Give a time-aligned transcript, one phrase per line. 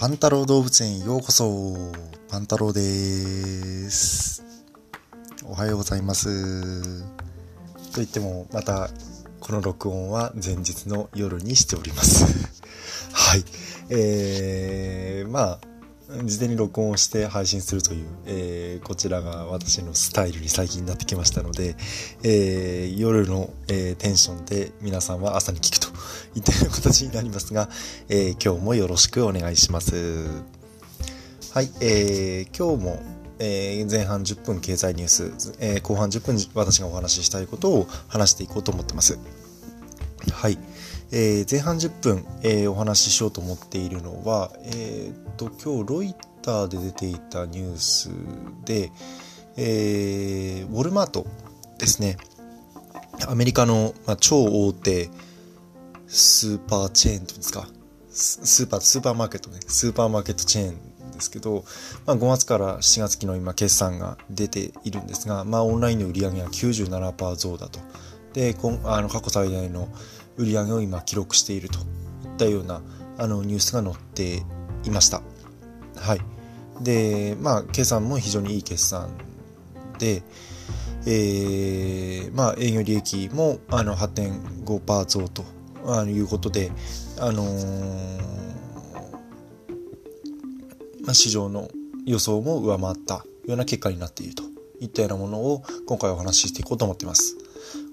[0.00, 1.76] パンタロウ動物園へようこそ。
[2.30, 2.80] パンタロウで
[3.90, 4.42] す。
[5.44, 7.02] おはようございます。
[7.92, 8.88] と言ってもまた
[9.40, 12.24] この録音は前日の夜にしております。
[13.12, 13.44] はい。
[13.90, 15.60] えー、まあ
[16.24, 21.76] 事前に録音をして配信するという、えー、こちらが私のスタイルに最近になってきましたので、
[22.22, 25.89] えー、夜の、えー、テンションで皆さんは朝に聞くと
[26.34, 27.68] いったような形になりますが、
[28.08, 30.26] え今日もよろしくお願いします。
[31.52, 33.02] はい、え今日も
[33.42, 39.18] えー、前半10分経済ニュース、えー、後半10分私がお話ししたいことを話していこうと思ってます。
[40.30, 40.58] はい。
[41.12, 48.10] えー、前半10分、えー、お話ししようと思っているのは、えー、と今日ロイターで出ていたニュース
[48.64, 48.92] で、
[49.56, 51.26] えー、ウォルマート
[51.78, 52.16] ですね
[53.26, 55.10] アメリカの、まあ、超大手
[56.10, 57.68] スーパーチェーンというんですか？
[58.10, 61.64] スーパースーパーマーケットねスーパーマーケットチェーンですけど、
[62.06, 67.78] まあ、5月から7月期の今決算が出ているんですが、まあ、オンラインの売り上げは97%増だと
[68.32, 69.88] であの過去最大の
[70.36, 71.84] 売り上げを今記録しているといっ
[72.38, 72.82] たような
[73.18, 74.42] あのニュースが載って
[74.84, 75.20] いました。
[75.96, 76.20] はい。
[76.80, 79.10] で、まあ、計算も非常にいい決算
[79.98, 80.22] で、
[81.06, 85.44] えー、まあ、営業利益もあの8.5%増と
[85.86, 86.70] あいうことで、
[87.18, 88.22] あのー、
[91.02, 91.68] まあ、市場の
[92.06, 94.42] 予想も上回ったような結果になっていると
[94.80, 97.36] いったようなものを今回お話ししていこうと思っています。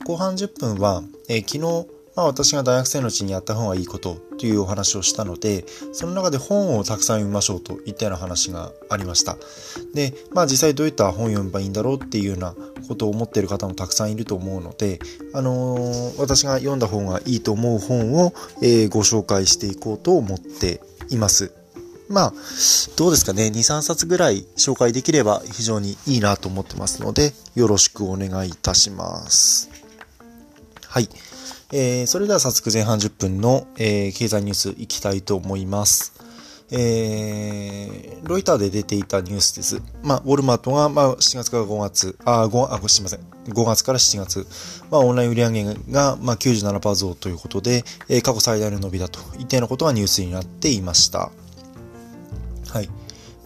[0.05, 9.37] 後半10分は、えー、昨日まあ、私が大学生のうちにやった方がいいことというお話をしたので、その中で本をたくさん読みましょうといったような話がありました。
[9.93, 12.55] で、まあ実際どういった本を読めばいいんだろうっていうような
[12.87, 14.99] ことを思っている方もたくさんいると思うので、
[15.33, 21.51] あのー、私が読んだ方がいいと思う本を、えー、ご紹介していこうと思っています。
[22.09, 22.33] まあ、
[22.95, 23.47] どうですかね。
[23.47, 29.69] 2、3冊ぐらい紹介できれば非常にいいなと思ってますので、よろしくお願いいたします。
[30.87, 31.09] はい。
[31.73, 36.13] えー、それでは早速前半10分の、えー、経済ニュースいきたいと思います。
[36.69, 39.81] えー、ロイターで出ていたニュースです。
[40.03, 43.19] まあ、ウォルマートが、まあ、7月から5月、あ、5、あ、すみません。
[43.47, 44.45] 5月から7月、
[44.91, 51.31] まあ、オンライン売上が、まあ、97%増ということで、えー、過去最大の伸びだといったようなことがニュースになっていました。
[52.69, 52.89] はい。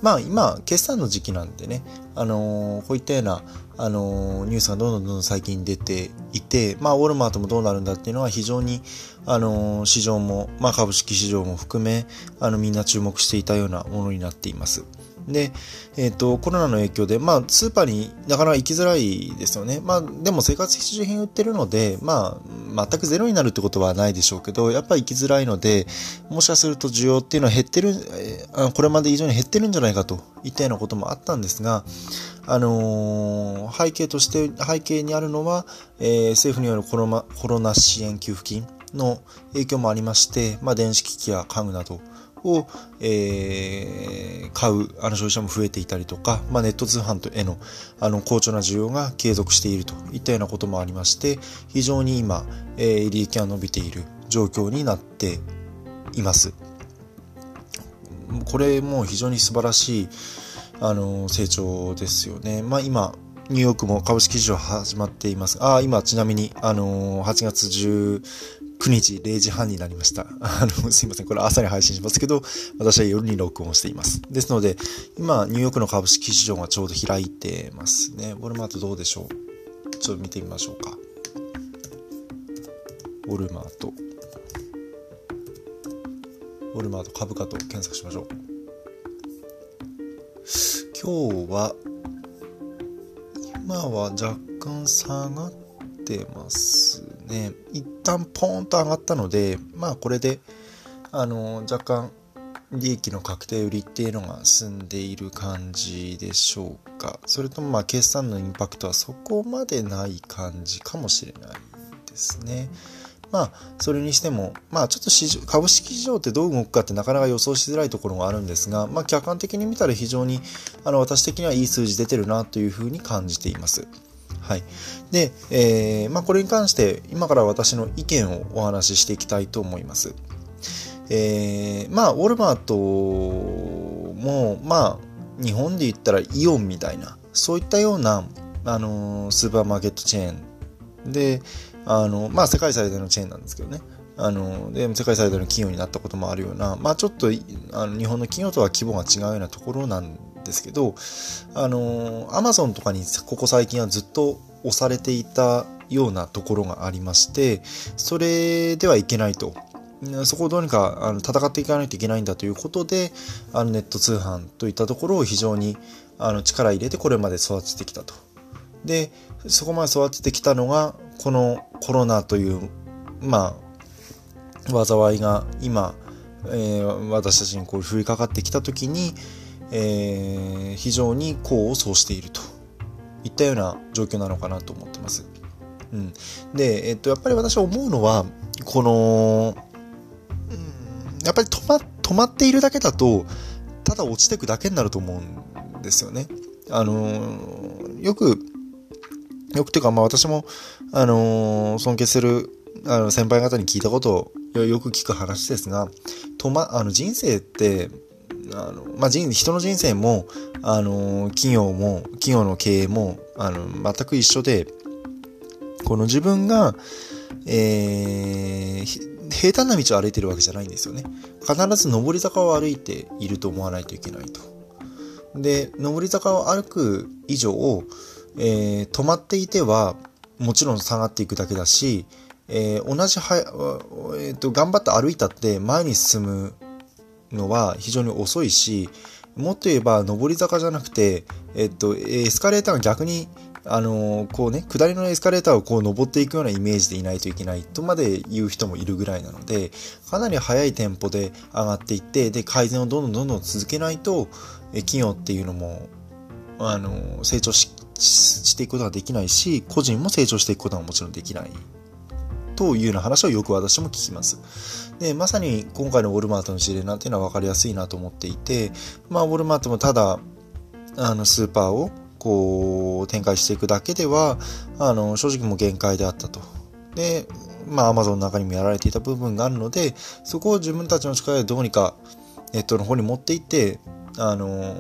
[0.02, 1.84] まあ、今、決算の時期なんでね、
[2.16, 3.44] あのー、こういったような、
[3.78, 8.82] あのニュースがどんどんどんどん最近出ていて、まあ、ウォルマートもどうなるんだっていうのは非常に、
[9.26, 12.06] あの市場も、まあ、株式市場も含め、
[12.40, 14.84] あの、みんな注目していたようなものになっています。
[15.28, 15.52] で、
[15.98, 19.80] えっ、ー、と、コロナの影響で、まあ、スーパーになかなか行きづらいですよね。
[19.81, 22.40] まあ、でも生活必需品売ってるので、ま
[22.76, 25.86] あ、全くゼロになるってことはないでしょうけど、やっぱり行きづらいので、
[26.30, 31.84] もしかすると需要っていうのは減ってる、えー、これまで以上に減ってるんじゃないかといったようなこともあったんですが、
[32.47, 35.66] あのー、背景として、背景にあるのは、
[36.00, 39.22] えー、政府によるコロナコロナ支援給付金の
[39.53, 42.01] 影響もありまして、まあ、電子機器や家具など、
[42.44, 42.68] を、
[43.00, 47.57] えー、買うあの消費者も増えていたりとか、まあ、ネット通販への
[48.00, 52.46] あの好調な需要が継続しているといったようなこともありまして非常に今、
[52.78, 55.40] えー、利益が伸びている状況になって
[56.13, 56.53] います。
[58.46, 60.09] これも非常に素晴らしい
[60.81, 62.64] あの成長ですよね。
[62.64, 63.14] まあ、今
[63.50, 65.58] ニューヨークも株式市場始まっています。
[65.62, 70.25] ああ、今ちなみに、あのー、8月19日0時半になりました。
[70.42, 71.25] あの、すいません。
[71.28, 72.42] これ朝に配信しますけど、
[72.80, 74.22] 私は夜に録音しています。
[74.31, 74.78] ですので、
[75.19, 78.31] 今、ニューヨークの株式市場がちょうど開いてますね。
[78.40, 79.98] ウォルマートどうでしょう？
[79.98, 80.98] ちょっと見てみましょうか。
[83.28, 83.94] ウォルマート。
[86.74, 88.50] ウォルマート株価と検索しましょう。
[91.03, 91.73] 今日は、
[93.56, 95.51] 今は若干下がっ
[96.06, 97.53] てますね。
[97.73, 100.38] 一旦ポーンと上がったので、まあこれで、
[101.12, 102.12] あの、若干
[102.71, 107.19] 利益の確定売りっていうのが進んでいる感じでしょうか。
[107.25, 111.51] それともまあ決算のインパクトはそこまでない感じかもしれない
[112.12, 112.69] ですね。
[113.31, 120.42] まあ、それにしても、まあ、ちょっと市場株式市場ってどう動くかってなかなか予想しづらいところがあるんですが、まあ、客観的に見たら非常に、
[120.83, 123.88] あの、私的にはいい数字出てるなというふうに感じています。
[124.42, 124.63] はい。
[125.12, 130.13] で、えー、まあ、これに関して今から私の意見をお話ししていきたいと思います。
[131.10, 138.24] えー、まあ、ウォルマートも、まあ、日本で言ったらイオンみたいな、そういったような、
[138.66, 140.31] あのー、スーパーマーケットチェー
[141.07, 141.42] ンで、
[141.86, 143.80] あの、まあ、世界最大のチェーンなんですけどね。
[144.18, 147.28] あの、で、世界最大の企業になったこともあるような、まあちょっと、
[147.74, 150.95] あの日本の企業とは規模が違うようなところなんですけど、
[151.54, 157.62] あの、アマゾンとかにここ最近はずっと押されていたようなところがありまして、
[157.98, 159.54] それではいけないと。
[160.25, 163.12] そこをどうにかあの戦っていかないといけないんだということで、
[163.54, 165.78] あのネット通販といったところを非常に
[166.18, 168.16] あの力入れてこれまで育ててきたと。
[168.83, 169.12] で、
[169.48, 172.69] そこまで育ててきたのが、このコロナという、
[173.21, 173.56] ま
[174.73, 175.94] あ、災いが今、
[176.47, 179.13] えー、私たちにこう降りかかってきた時に、
[179.71, 182.41] えー、非常に功を奏していると
[183.23, 185.25] いったような状況なのかなと思ってます。
[185.94, 186.13] うん、
[186.56, 188.25] で、えっと、やっぱり私は思うのは、
[188.65, 189.56] この、
[190.50, 193.25] うん、やっぱり止ま止まっているだけだと、
[193.83, 195.21] ただ落ちていくだけになると思
[195.75, 196.27] うんですよね。
[196.69, 197.21] あの
[198.00, 198.39] よく、
[199.53, 200.45] よくというか、まあ私も、
[200.94, 202.50] あの尊敬する
[202.86, 205.88] あの先輩方に聞いたことをよく聞く話ですが、
[206.38, 207.90] とま、あの人生って、
[208.54, 210.26] あの、まあ、人、人の人生も、
[210.62, 214.68] あの、企業も、企業の経営も、あの、全く一緒で、
[215.86, 216.76] この自分が、
[217.46, 221.04] えー、平坦な道を歩いてるわけじゃないんですよね。
[221.42, 224.42] 必ず上り坂を歩いていると思わないといけないと。
[225.36, 227.84] で、上り坂を歩く以上、
[228.38, 229.96] えー、止まっていては、
[230.42, 232.06] もちろん下がっていくだけだし、
[232.48, 233.36] えー、同じは、
[234.18, 236.54] えーと、頑張って歩いたって前に進む
[237.32, 238.90] のは非常に遅いし、
[239.36, 241.24] もっと言えば上り坂じゃなくて、
[241.56, 243.30] えっと、エスカレーターが逆に
[243.64, 249.72] あのこうね、下りのエスカレーターをこう登っていくようなイメージでいないといけないとまで言う人もいるぐらいなので、
[250.10, 254.28] かなり速いテンポで上がっていって、で、改善をどんどんどんどん続けないと、
[254.74, 255.88] 企業っていうのも、
[256.58, 261.52] あの、成長ししていくことができないし、個人も成長していくことはもちろんできない
[262.56, 264.94] というような話をよく私も聞きます。
[265.00, 268.72] で、まさに今回のウォルマートの事例なんていうのは分かりやすいなと思っていて、
[269.10, 270.20] まあ、ウォルマートもただ、
[270.98, 271.92] あの、スーパーを
[272.22, 274.38] こう展開していくだけでは
[274.78, 276.40] あの正直もう限界であったと。
[276.94, 277.26] で
[277.68, 281.96] まあ Amazon の中にもやられていた部分があるのでそこを自分たちの力でどうにか
[282.54, 283.80] ネットの方に持っていって
[284.18, 284.75] あの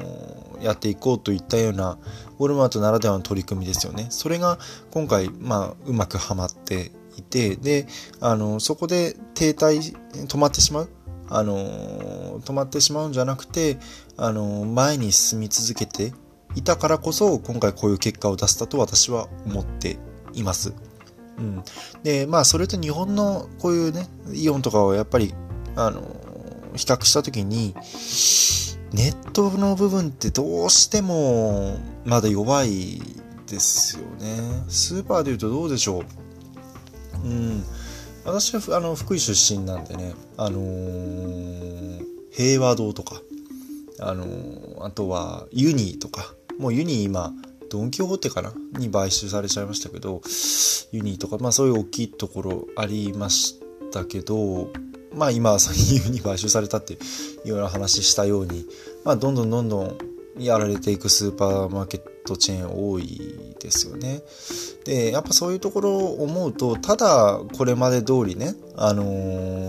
[0.61, 1.97] やっていこうといったような
[2.39, 4.07] ウォルマートならではの取り組みですよね。
[4.09, 4.59] それが
[4.91, 7.87] 今回、まあ、うまくはまっていて、で、
[8.19, 9.95] あの、そこで停滞、
[10.27, 10.89] 止まってしまう
[11.29, 13.77] あの、止まってしまうんじゃなくて、
[14.17, 16.13] あの、前に進み続けて
[16.55, 19.97] いたからこそ今回こういう結果を出したと私は思って
[20.33, 20.73] います。
[21.37, 21.63] うん、
[22.03, 25.33] でまあそれと日本のこういうねイオンとかをやっぱり
[25.75, 26.01] あの
[26.75, 27.73] 比較した時に
[28.91, 33.01] ネットの部分ってどうしてもまだ弱い
[33.47, 34.63] ですよね。
[34.67, 36.01] スーパーでいうとどうでしょ
[37.23, 37.27] う。
[37.27, 37.63] うん。
[38.25, 43.21] 私はあの福井出身なんでね、あのー、平和堂とか、
[43.99, 47.33] あのー、あとはユニーとか、もうユニー今、
[47.69, 48.53] ドン・キホーテかな？
[48.77, 50.21] に買収されちゃいましたけど、
[50.91, 53.59] ユニとか、まあそういう大きいところありまし
[53.91, 54.69] たけど、
[55.13, 55.57] まあ今、
[56.05, 56.97] ユニ買収されたってい
[57.45, 58.65] うような話したように、
[59.03, 59.97] まあどんどんどんどん
[60.37, 64.21] やられていくスーパーマーケットチェーン多いですよね。
[64.85, 69.03] で、やっぱそういうところを思うと、ただこれまで通りね、あの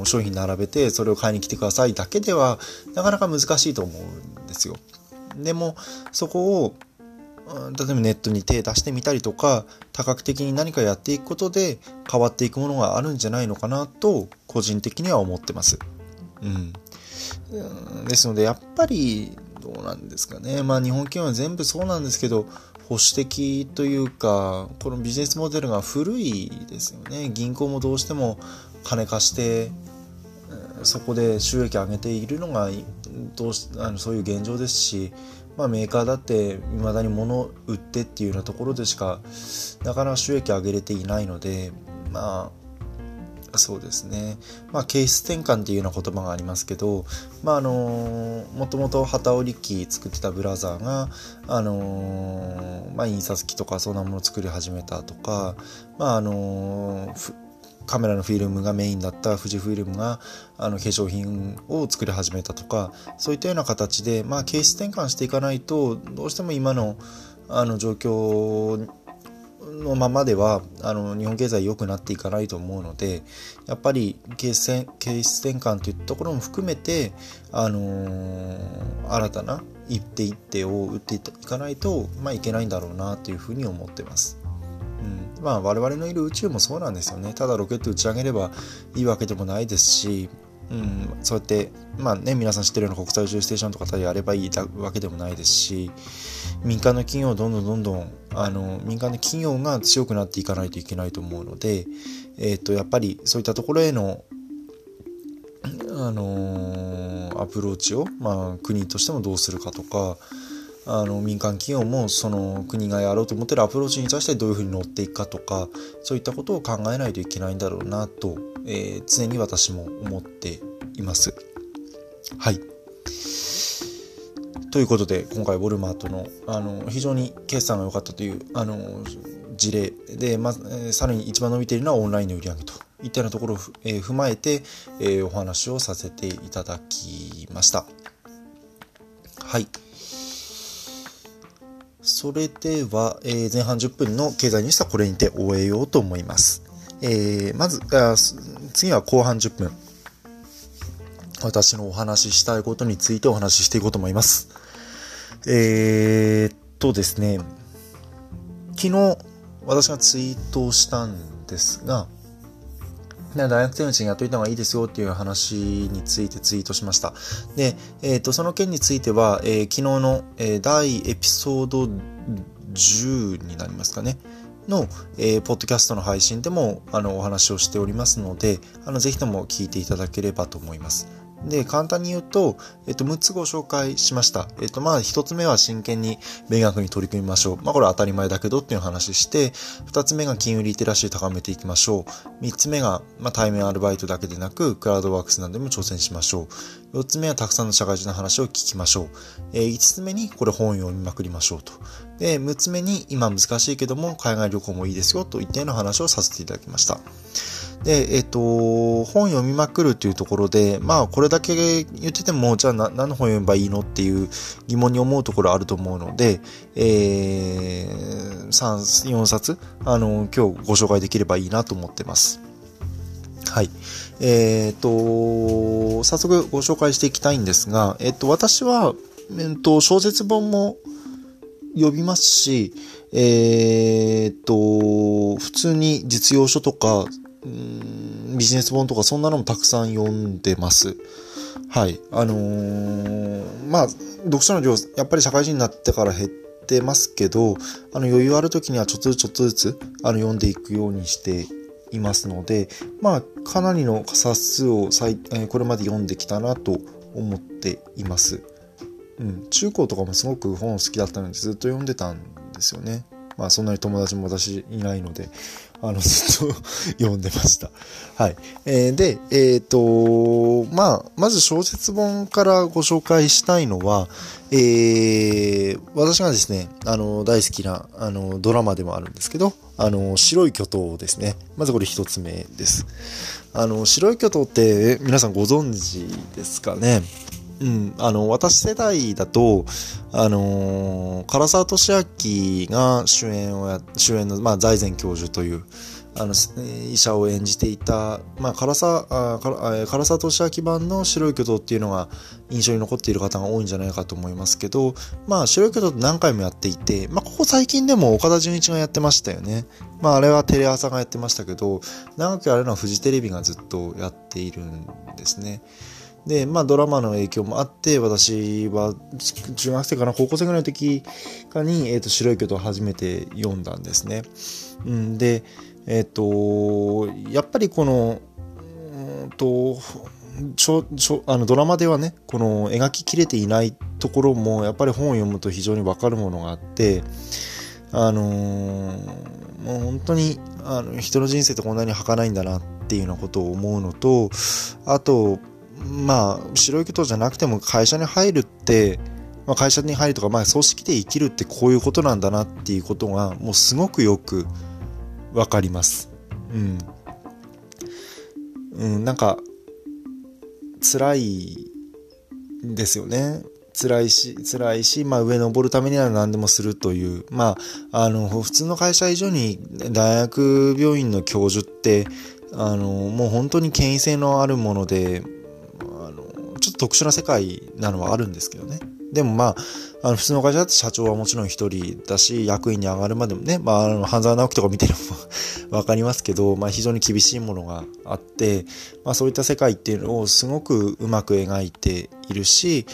[0.02, 2.58] ー、商品並べてそれを買いに来てくださいだけでは、
[2.94, 4.02] なかなか難しいと思う
[4.42, 4.76] んですよ。
[5.36, 5.76] でも
[6.12, 6.74] そこを
[7.76, 11.78] 例えばネットに手出してみたりとか多角的に何かやっていくことで
[12.10, 15.78] 変わっていくものがあるんじゃないのかなと個人的には思ってます。
[16.42, 16.72] うん、
[18.06, 20.62] ですのでやっぱりどうなんですかね。
[20.62, 22.46] まあ日本企業は全部そうなんですけど
[22.88, 27.30] 保守的というかこのビジネスモデルが古いですよね。
[27.30, 28.38] 銀行もどうしても
[28.82, 29.70] 金貸して
[30.82, 32.70] そこで収益上げているのが
[33.36, 35.12] どうしあのそういう現状ですし、
[35.56, 39.20] まあ、メーカーだって未だに物を売ってっていうようなところでしか
[39.84, 41.72] なかなか収益上げれていないので
[42.10, 42.62] まあ
[43.58, 44.38] そうですね。
[44.72, 47.04] まあ形質転換っていうような言葉がありますけど
[47.42, 51.08] まああのもともと旗織り機作ってたブラザーが
[51.48, 55.54] あのまあ印刷機とかそんなものを作り始めたとか
[55.98, 57.12] まああの
[57.86, 60.20] カメラのフィルムがメインだった富士フイルムが
[60.58, 66.96] あの化粧品を作り始めたとかそういったような形で、まあ、形質転換していかないとどうしても今の
[67.48, 68.88] あの状況
[69.72, 73.22] のままではあの日本経済良くなっていかないと思うので
[73.66, 77.12] やっぱり形質形質転換というところも含めて、
[77.52, 78.58] あのー、
[79.10, 84.41] 新たな一手一手を打っていかないと、まあ、いけないんだろうなというふうに思ってます。
[85.02, 87.34] うんまあ我々のいる宇宙もそうなんですよね。
[87.34, 88.52] ただロケット打ち上げれば
[88.94, 90.30] いいわけでもないですし、
[90.70, 95.90] うん、そうやって、まあね、皆さん知ってるような国際宇宙ステーションとかでやればいいわけでもないですし、
[96.64, 101.86] 民間の企業をどんどんどんどん、あの、民間の企業が強くなっていかないといけないと思うので、
[102.38, 104.24] えっ、と、やっぱりそういったところへの、
[105.64, 110.16] あのー、アプローチを、まあ、国としてもどうするかとか、
[110.86, 115.68] あの民間企業もその国がやろうと思ってるアプローチに対してどういうふうに乗っていくかとか
[116.02, 118.36] そういったことを考えないといけないんだろうなと、
[118.66, 120.60] えー、常に私も思って
[120.94, 121.34] います。
[122.38, 122.60] はい
[124.72, 129.04] ということで今回ウォルマートのあの非常に決算が良かったというあの
[129.54, 130.52] 事例で、まあ、
[130.92, 132.72] さらに一番伸びているのはオンラインの売り上げと
[133.02, 134.62] いったようなところを、えー、踏まえて、
[134.98, 137.84] えー、お話をさせていただきました。
[139.44, 139.66] はい。
[142.02, 146.62] それでは、え、前半10分の経済ニュースはこれにて終えようと思います。
[147.00, 148.16] えー、まずあ、
[148.72, 149.72] 次は後半10分。
[151.44, 154.48] 私のお話ししたいことについてお話ししていこうと思います。
[155.46, 157.38] えー、っとですね、
[158.76, 159.18] 昨日
[159.64, 162.08] 私がツイートをしたんですが、
[163.34, 167.14] 大学生のうちにやっといた方がいいですよっていう話についてツイートしました。
[167.56, 171.88] で、えっ、ー、と、その件については、えー、昨日の、えー、第エピソード
[172.72, 174.18] 10になりますかね。
[174.68, 174.86] の、
[175.18, 181.08] えー、ポッドキャストの配信でもあのお話をしておりますので、あのぜひとも聞いていただければと思います。
[181.46, 182.56] で、簡単に言うと、
[182.86, 184.48] えっと、6つご紹介しました。
[184.60, 186.18] えっと、まあ、1つ目は真剣に
[186.48, 187.56] 勉学に取り組みましょう。
[187.62, 189.50] まあ、これは当たり前だけどっていう話して、
[189.90, 192.04] 2つ目が金融リテラシー高めていきましょ
[192.40, 192.44] う。
[192.44, 196.48] 3つ目が、まあ、対面アルバイトだけでなく、クラウドワークスなどでも挑戦しましょ
[196.92, 196.98] う。
[196.98, 199.08] 4つ目はたくさんの社会人の話を聞きましょう。
[199.52, 201.72] えー、5つ目に、これ本読みまくりましょうと。
[202.18, 207.00] で、6つ目に、今難しいけども、海外旅行もいいですよといったような話をさせていただきました。
[207.84, 214.28] で、えっ、と、本読みまくるっていうところで、まあ、これだけ言ってても、じゃあ何の本読めばいいのっていう
[214.68, 216.40] 疑問に思うところあると思うので、
[216.76, 222.40] えー、3、4冊、あの、今日ご紹介できればいいなと思ってます。
[223.50, 223.70] はい。
[224.20, 228.94] えっ、と、早速ご紹介していきたいんですが、えっ、と、私は、
[229.38, 230.76] えっ、と、小説本も
[231.74, 232.72] 読みますし、
[233.12, 237.04] えっ、と、普通に実用書とか、
[237.44, 240.96] ビジネス本とかそんなのもたくさん読んでます。
[241.68, 242.00] はい。
[242.10, 247.56] あのー、まあ、読書の量、やっぱり社会人になってから減ってますけど、
[247.92, 251.46] あの余裕ある時にはちょっとずつちょっとずつあの読んでいくようにして
[251.90, 252.68] いますので、
[253.00, 256.78] まあ、かなりの冊数を最、え、これまで読んできたなと
[257.14, 258.42] 思っています。
[259.18, 259.46] うん。
[259.50, 262.18] 中高とかもすごく本好きだったのでずっと読んでたん
[262.54, 263.04] ですよね。
[263.36, 265.28] まあそんなに友達も私いないので、
[265.82, 266.54] あの、ずっと
[267.02, 267.70] 読んでました。
[268.14, 268.36] はい。
[268.64, 274.08] えー、で、えっ、ー、と、まあ、まず小説本からご紹介したいのは、
[274.52, 281.34] えー、私がですね、あの、大好きな、あの、ドラマでもあるんですけど、あの、白い巨頭ですね。
[281.56, 282.86] まずこれ一つ目です。
[283.52, 287.02] あの、白い巨頭って皆さんご存知ですかね？
[287.60, 289.64] うん、あの、私世代だと、
[290.12, 295.64] あのー、唐沢俊明が主演をや、主演の、まあ、財前教授という、
[296.14, 296.34] あの、
[296.92, 302.08] 医者を演じていた、まあ、唐沢、あ唐沢俊明版の白い巨頭っていうのが
[302.50, 304.94] 印象に残っている方が多いんじゃないかと思いますけど、
[305.26, 309.64] まあ、白い巨頭って何回もやっていて、まあ、ここ最近でも岡田准一がやってましたよね。
[310.02, 311.80] まあ、あれはテレ朝がやってましたけど、
[312.18, 315.62] 長くやるのはフジテレビがずっとやっているんですね。
[316.26, 318.94] で、まあドラマの影響もあって、私は
[319.56, 321.02] 中学生かな、高校生ぐらいの時
[321.50, 324.22] かに、えっ、ー、と、白い巨頭を初めて読んだんですね。
[324.86, 325.42] うん、で、
[325.86, 328.20] えっ、ー、と、やっぱりこの、
[329.22, 329.78] うんと、
[330.56, 337.02] ちょちょあのドラマではねこの描ききれていないところもやっぱり本を読むと非常に分かるものがあって
[337.92, 344.30] あのー、もう本当にあの人の人生ってこんなに儚いんだなっていうようなことを思うのと
[344.86, 345.38] あと
[345.86, 348.98] まあ、白い巨頭じゃなくても会社に入るって、
[349.46, 354.46] まあ、会社に入るとか、まあ、組織で生きるってこういうことなんだなっていうことが、もうすごくよく
[355.32, 356.10] わかります。
[356.52, 356.78] うん。
[358.74, 359.38] うん、なんか、
[360.80, 361.70] 辛い
[362.62, 363.42] ですよね。
[363.74, 367.56] 辛いし、辛いし、まあ上登るためには何でもするという、ま
[367.92, 369.58] あ、あの、普通の会社以上に
[369.90, 372.06] 大学病院の教授って、
[372.52, 375.22] あの、もう本当に権威性のあるもので、
[376.62, 378.78] ちょっと特殊な世界なのはあるんですけどね。
[379.12, 379.56] でもまあ、
[380.04, 384.94] あの普通の会社だと社長はもちろん一人だし、役員に上がるまでもね、まあ、あの、半沢直樹とか見てれ
[385.70, 388.64] ばわかりますけど、まあ非常に厳しいものがあって、
[389.04, 392.86] まあそういった世界っていうのをすごくうまく描いているし、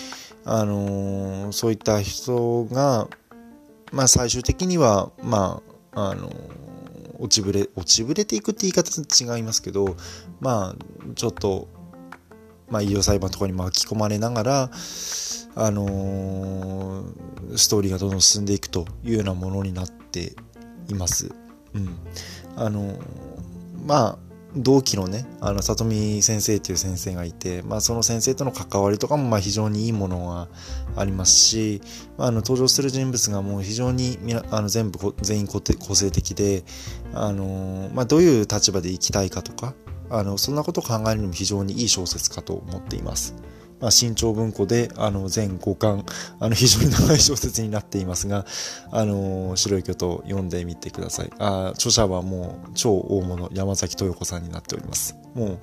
[0.44, 3.06] あのー、そういった人が、
[3.92, 6.68] まあ最終的には、まあ、あのー、
[7.20, 9.96] 落ちぶれ、落ちぶれていくって言い方と違いますけど、
[10.40, 11.68] まあ、ちょっと、
[12.70, 14.70] まあ、医療裁判とかに巻き込まれながら、
[15.54, 20.34] あのー、ストーリーがどんどん進んでいくというようなものになって
[20.88, 21.32] います。
[21.74, 21.96] うん。
[22.56, 22.98] あのー、
[23.86, 24.18] まあ、
[24.56, 30.48] 同期のね、あの、里見先生という先生がいて、まあ、その先生との関わりとかも、まあ、非常にいいものが
[30.96, 31.82] ありますし、
[32.16, 34.18] まあ、あの、登場する人物がもう非常に、
[34.50, 35.60] あの、全部、全員個
[35.94, 36.64] 性的で、
[37.12, 39.74] あの、まあ、どういう立場で生きたいかとか、
[40.10, 43.34] あの、そんなことを考えるのも非常にいい小説かと思っています。
[43.80, 46.04] まあ、新潮文庫で、あの、全5巻、
[46.40, 48.44] あの、非常に長い小説になっていますが、
[48.90, 51.30] あの、白い巨頭読んでみてください。
[51.38, 55.16] あ著者はもう超大物、山崎豊子さんになっております。
[55.34, 55.58] もう、もう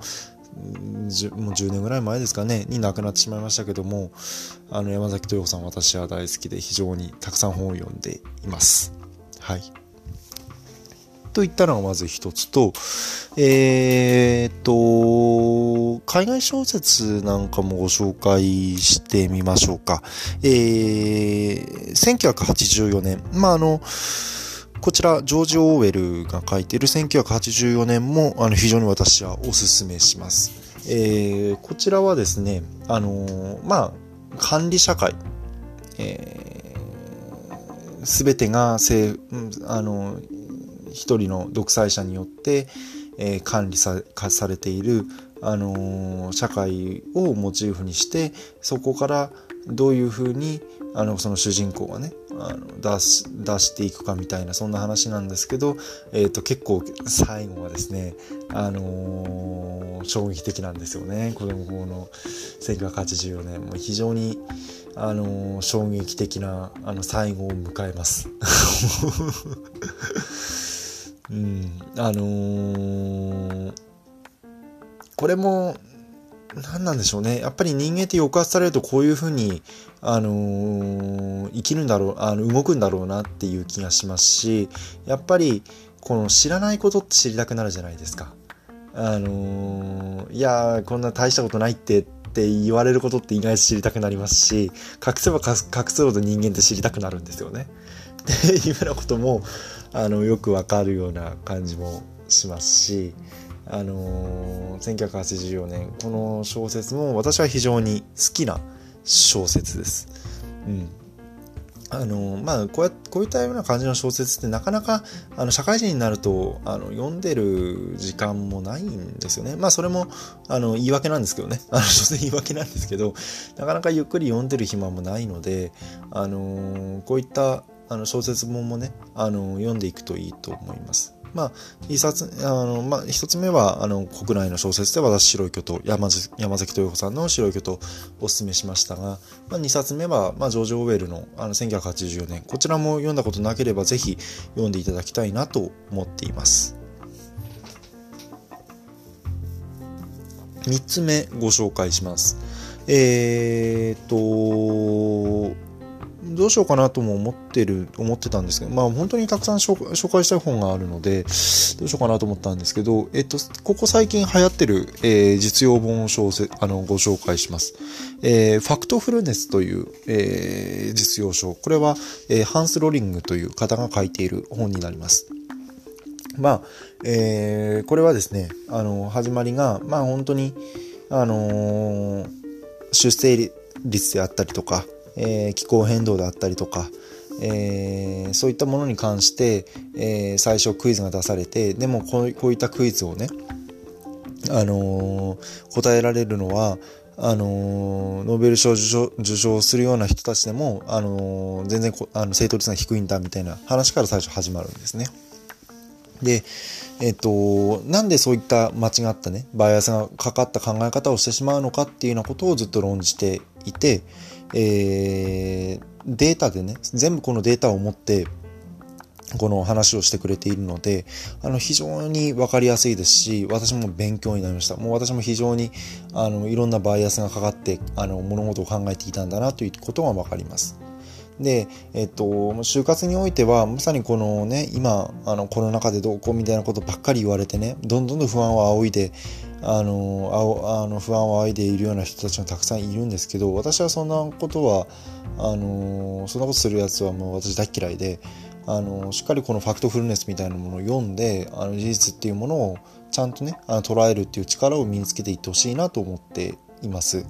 [1.52, 4.10] 10年ぐらい前ですかね、に亡くなってしまいましたけども、
[4.70, 8.92] あの、山崎豊子さん私は大好きで非常にたくさん本を読んでいます。
[9.40, 9.85] はい。
[11.36, 12.72] といったのがまず一つと、
[13.36, 20.02] えー、と、海外小説なんかもご紹介してみましょうか。
[20.42, 23.82] えー、1984年、まあ、あの、
[24.80, 30.52] こちら、ジョージ・オーウェルが書いている1984年も、あの、非常に私はおすすめします。
[30.88, 35.14] えー、こちらはですね、あのまあ、管理社会、
[35.98, 39.16] えー、全てがせ
[39.66, 40.18] あの
[40.96, 42.66] 一人の独裁者によって、
[43.18, 44.02] えー、管理さ
[44.48, 45.04] れている、
[45.42, 49.30] あのー、社会をモチーフにしてそこから
[49.66, 50.60] どういうふうに
[50.94, 55.76] あのその主人公がねあの出し出していくかみたいなそんな話なんですけど、
[56.12, 58.14] えーと、結構最後はですね、
[58.48, 62.08] あのー、衝撃的なんですよね子供法の
[62.60, 64.38] 1984年も非常に、
[64.94, 68.28] あのー、衝撃的なあの最後を迎えます。
[71.30, 73.72] うん、あのー、
[75.16, 75.76] これも、
[76.72, 77.40] 何なんでしょうね。
[77.40, 79.62] やっぱり人間って抑圧されるとこういうふうに、
[80.00, 84.68] あのー、生きるんだろう、あの、動くんだろうなっていう気がしますし、
[85.04, 85.62] やっぱり、
[86.00, 88.32] この知らないことって知りたくなるじゃないですか。
[88.94, 94.70] あのー、いやこんな大したことないってって言われることって意外と知りたくなりますし、
[95.06, 95.54] 隠せば隠
[95.88, 97.66] すほど人間って知りたくなるんですよね。
[98.22, 99.42] っていうようなことも、
[99.92, 103.14] あのよくわかるような感じもしますし、
[103.66, 108.60] あのー、1984年この小説も私は非常に好きな
[109.04, 110.08] 小説です。
[110.66, 110.88] うん
[111.88, 115.04] あのまあこうやこういったような感じの小説ってなかなか
[115.36, 119.54] あの社会人になるとあの読んでる時間もないんですよね。
[119.56, 120.08] まあそれも
[120.48, 121.60] あの言い訳なんですけどね。
[121.70, 123.14] あの所詮言い訳なんですけど
[123.56, 125.72] なかなかゆっくり読んでる暇もないので
[126.10, 131.16] あのこういったあの小説本もね、あの、読んでいくといいと思います。
[131.34, 131.52] まあ、
[131.88, 137.78] 一冊、あの、まあ、一つ目は、あの、国内の小説で私、白い巨頭、山崎豊子さんの白い巨頭を
[138.22, 139.18] お勧めしましたが、
[139.50, 144.16] まあ、二冊目は、まあ、ジョージ・オーウェルの、あの、1984年、こちらも読んだことなければ、ぜひ
[144.54, 146.76] 読んでいただきたいなと思っています。
[150.66, 152.38] 三つ目ご紹介します。
[152.88, 155.65] えー、っと、
[156.34, 167.74] どうしようかなとも思ってる、思ってたんですけど、まあ本当にたくさん紹介したい本があるので、どうしようかなと思ったんですけど、えっと、ここ最近流行ってる、えー、実用本を小説、あの、ご紹介します。
[168.22, 171.54] えー、ファクトフルネスという、えー、実用書。
[171.54, 171.96] これは、
[172.28, 175.26] えー、ハンス・ロリングという方が書いている本になります。
[176.38, 176.62] まあ、
[177.04, 180.52] えー、これはですね、あの、始まりが、まあ本当に、
[181.08, 182.28] あのー、
[182.92, 183.50] 出生
[183.84, 184.84] 率であったりとか、
[185.16, 186.88] えー、気候変動であったりとか、
[187.40, 193.28] えー、そういったものに関して、えー、最初クイズが出されてでもこうこういったクイズをね、
[194.50, 196.78] あのー、答えられるのは
[197.18, 205.06] あのノーベル賞受賞受賞するような人たちでも、あの全然あの正答率が低いんだみたいな話から最初始まるんですね。
[206.22, 206.44] で、
[207.00, 214.02] えっ、と、なんでそういった間違ったね、バイアスがかかった考え方をしてしまうのかっていうようなことをずっと論じていて、
[214.54, 218.26] えー、データでね、全部このデータを持って、
[219.38, 221.04] この話をしてくれているので、
[221.42, 224.76] あの、非常にわかりやすいですし、私も勉強になりました。
[224.76, 225.72] もう私も非常に、
[226.14, 230.78] あの、いろんなバイアスがかかって、あの、物事を考えていたんだなということがわかります。
[231.40, 239.12] で、えっと、就活においては、まさにこのね、今、あの、コロナ禍でどうこうみたいなことばっかり言われてね、どんどんどん不安を仰いで、
[239.68, 240.30] あの、
[240.84, 244.86] あの不安を煽いでいるような人たちがたくさんいるんですけど、私はそんなことは、
[245.38, 248.20] あの、そんなことするやつはもう私大嫌いで、
[248.68, 252.78] あのしっかりこのファクトフルネスみたいなものを読んであの事実っていうものを
[253.12, 257.26] ちゃんとねあの捉えるっていう力を身につけていってほしいなと思っています。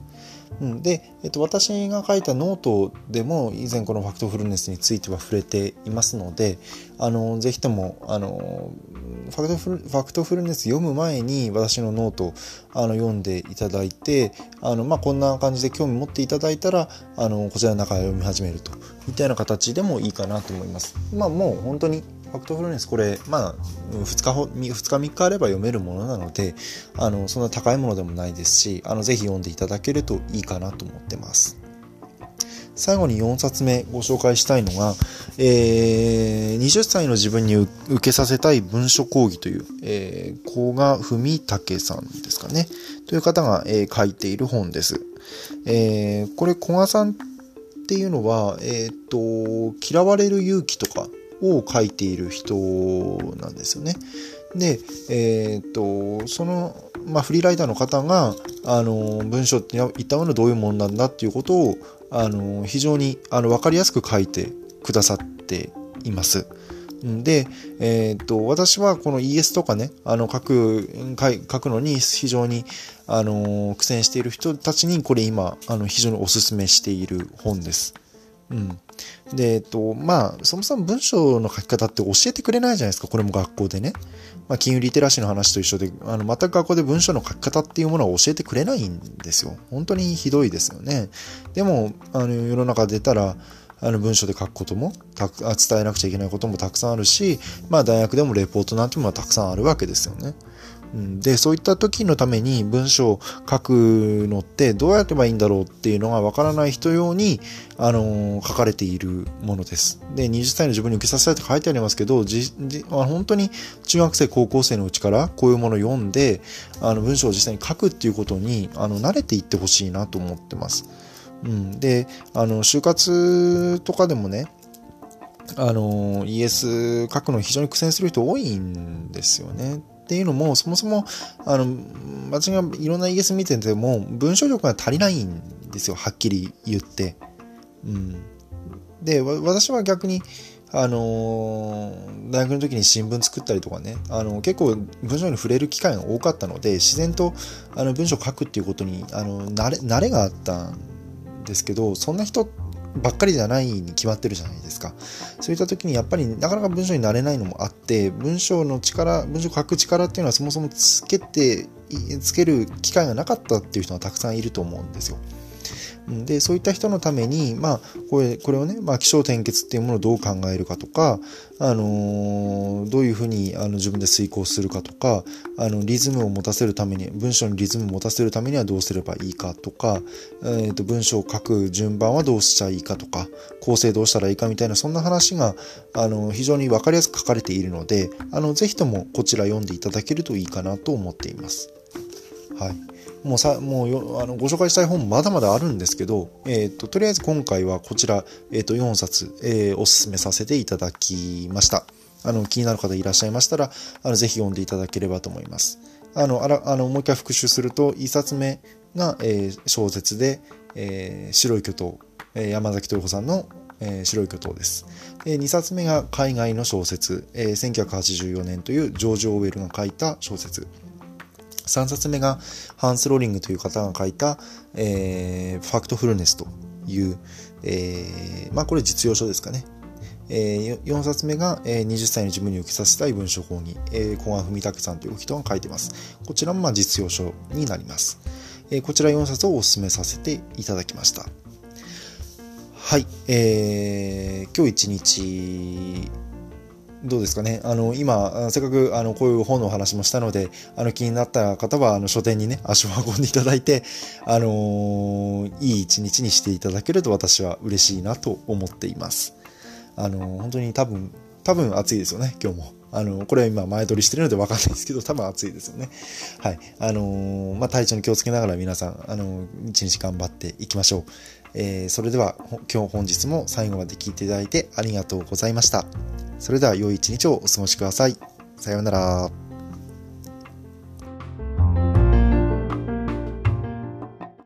[0.60, 6.58] うん、で、えっと、私が書いたノートでも以前このファクトフルネスについては触れていますので
[6.98, 8.70] あのぜひともあの
[9.30, 12.32] ファクトフルファクトフルネス読む前に私のノート
[12.72, 18.72] あの読んでいただいてあの、まあ、こんな感じで興味持っていただいたらあのこちらの中で読み始めると
[19.06, 20.96] みたいな形でもいいかなと思います。
[21.14, 23.54] まあ、もう本当にファクトフルネスこれまあ
[23.92, 26.54] 2日 ,2 日3日あれば読めるものなので
[26.96, 31.65] あのそんな高いものでもないですしあのぜひ読んでいただけるといいかなと思ってます。
[32.76, 34.94] 最後に4冊目ご紹介したいのが、
[35.38, 42.68] えー、20歳の自分に受けさせたい文書講義という、えー、古賀文武さんですかね。
[43.08, 45.00] という方が、えー、書いている本です。
[45.66, 47.14] えー、これ古賀さんっ
[47.88, 51.08] ていうのは、え、ー、と、嫌われる勇気とか
[51.40, 52.54] を書いている人
[53.36, 53.94] なんですよね。
[54.56, 56.74] で、えっ、ー、と、その、
[57.06, 58.34] まあ、フリーライターの方が、
[58.64, 61.76] あの、文章っていったものはどういうものなんだっていうことを、
[62.10, 64.50] あの、非常に、あの、わかりやすく書いて
[64.82, 65.70] くださって
[66.04, 66.46] います。
[67.02, 67.46] で、
[67.78, 70.88] えっ、ー、と、私はこの ES とかね、あの、書く、
[71.50, 72.64] 書くのに非常に、
[73.06, 77.94] あの、苦戦している人たちにこれ今、あの、非常にお勧めしている本です。
[78.50, 78.78] うん。
[79.34, 83.92] で、えっと、まあ、そもそも文章の書き方って教えてくれないじゃないですか、これも学校でね。
[84.48, 89.56] まあ、金融リテラシーの話と一緒で、あの、全く学校で文章の書き方っていうものは教えてくれないんですよ。
[89.70, 91.08] 本当にひどいですよね。
[91.54, 93.36] でも、あの、世の中出たら、
[93.78, 100.34] あの文章で書くこともたく伝えなくちゃいけないこともたくさんあるし、まあ大学でもレポートなんていうのはたくさんあるわけですよね。
[100.94, 107.40] で、そういった時のために文章を書くのってどうやってばいいんだろうっていうのがわからない人用に、
[107.78, 110.00] あのー、書かれているものです。
[110.14, 113.50] で、20歳の自分に受けさせたいって書いてありますけど、じじ本当に
[113.84, 116.40] 中学生、高校生のうちからこういうものを読んで、
[116.80, 120.88] あの文章を実際に書くっていうことに、あの、慣れていってほしいなと思ってます。
[121.44, 121.80] うん。
[121.80, 124.46] で、あの、就活とかでもね、
[125.56, 129.80] あの、ES 書くの非常に苦戦する人多いんですよね。
[130.06, 131.04] っていうのも、そもそも、
[131.44, 131.66] あの、
[132.30, 135.42] 私がいろんな ES 見てても、文章力が足りないん
[135.72, 137.16] ですよ、はっきり言って。
[137.84, 138.22] うん。
[139.02, 140.22] で、私は逆に、
[140.70, 147.34] あのー、大学の時に新聞作ったりとかね、あの結構文章に触れる機会が多かったので、自然と
[147.74, 152.48] あの文章を書くっていうことにあの慣れ慣れがあったんですけど、そんな人
[153.02, 154.94] ばっかりじゃないに決まってるじゃないですか。
[155.40, 161.66] そういった時にやっぱりなかなか文章になれないのもあって、文章の力、文章書く力っていうのはそもそもつけて、
[162.20, 165.18] つける機会がなかったっていう人がたくさんいると思うんですよ。
[166.08, 171.18] で、そういった人のために、まあ、これ、これをね、まあ、気象転結っていうものをどう考えるかとか、
[171.58, 175.24] あのー、どういうふうにあの自分で遂行するかとか、
[175.58, 180.02] あの、リズムを持たせるために、文章にリズムを持たせるためにはどうすればいいかとか、
[180.42, 183.26] えっ、ー、と、文章を書く順番はどうしちゃいいかとか、
[183.60, 185.54] 構成どうしたらいいかみたいな、そんな話が、
[185.94, 191.70] あの、非常にわかりやすく書かれているので、あの、ぜひともこちら読んでいただけるといいかなと思っています。
[192.58, 192.95] はい。
[193.26, 201.84] もうさ、もうあのご紹介したい本まだまだあるんですけど、えっ、ー、と、とりあえず今回はこちら、えっ、ー、と、4冊、えー、おすすめさせていただきました。
[202.22, 203.72] あの、気になる方いらっしゃいましたら、
[204.04, 205.80] あの、ぜひ読んでいただければと思います。
[206.14, 208.60] あの、あら、あの、もう一回復習すると、1冊目
[208.94, 210.40] が、えー、小説で、
[210.76, 211.98] えー、白い巨頭、
[212.36, 213.48] えー、山崎豊子さんの、
[213.80, 214.86] えー、白い巨頭です。
[215.24, 220.68] えー、2冊目が海外の小説、えー、1984年というジョージ・オーウェルが書いた小説。
[221.66, 222.38] 3冊目が
[222.76, 224.38] ハンス・ローリングという方が書いた、
[224.74, 226.46] えー、ファクトフルネスと
[226.86, 227.18] いう、
[227.62, 229.64] えー、まあこれ実用書ですかね。
[230.28, 236.18] えー、4冊目が、えー、20歳の自分に受けさせたい文章講義、えー、小川文武さんという人が書いてます。
[236.26, 238.18] こちらもまあ実用書になります。
[238.70, 241.26] えー、こちら4冊をお勧めさせていただきました。
[242.74, 246.10] はい、えー、今日一日
[247.06, 247.60] どうですかね。
[247.64, 253.82] あの、今、せっかく、あの、こういう本のお話もしたので、あの、気になった方は、あの、書店にね、足を運んでいただいて、
[254.24, 259.34] あのー、いい一日にしていただけると私は嬉しいなと思っています。
[259.96, 261.12] あのー、本当に多分、
[261.44, 262.72] 多分暑いですよね、今日も。
[262.92, 265.90] あの、これは今前撮りしてるのでわかんないですけど、多分暑いですよね。
[266.40, 266.58] はい。
[266.78, 271.04] あのー、まあ、体調に気をつけながら皆さん、あのー、一日頑張っていきましょう。
[271.56, 272.36] えー、それでは、
[272.72, 275.86] 今日本日も最後まで聞いていただいてありがとうございました。
[276.38, 278.16] それでは良い一日をお過ごしください。
[278.56, 279.45] さようなら。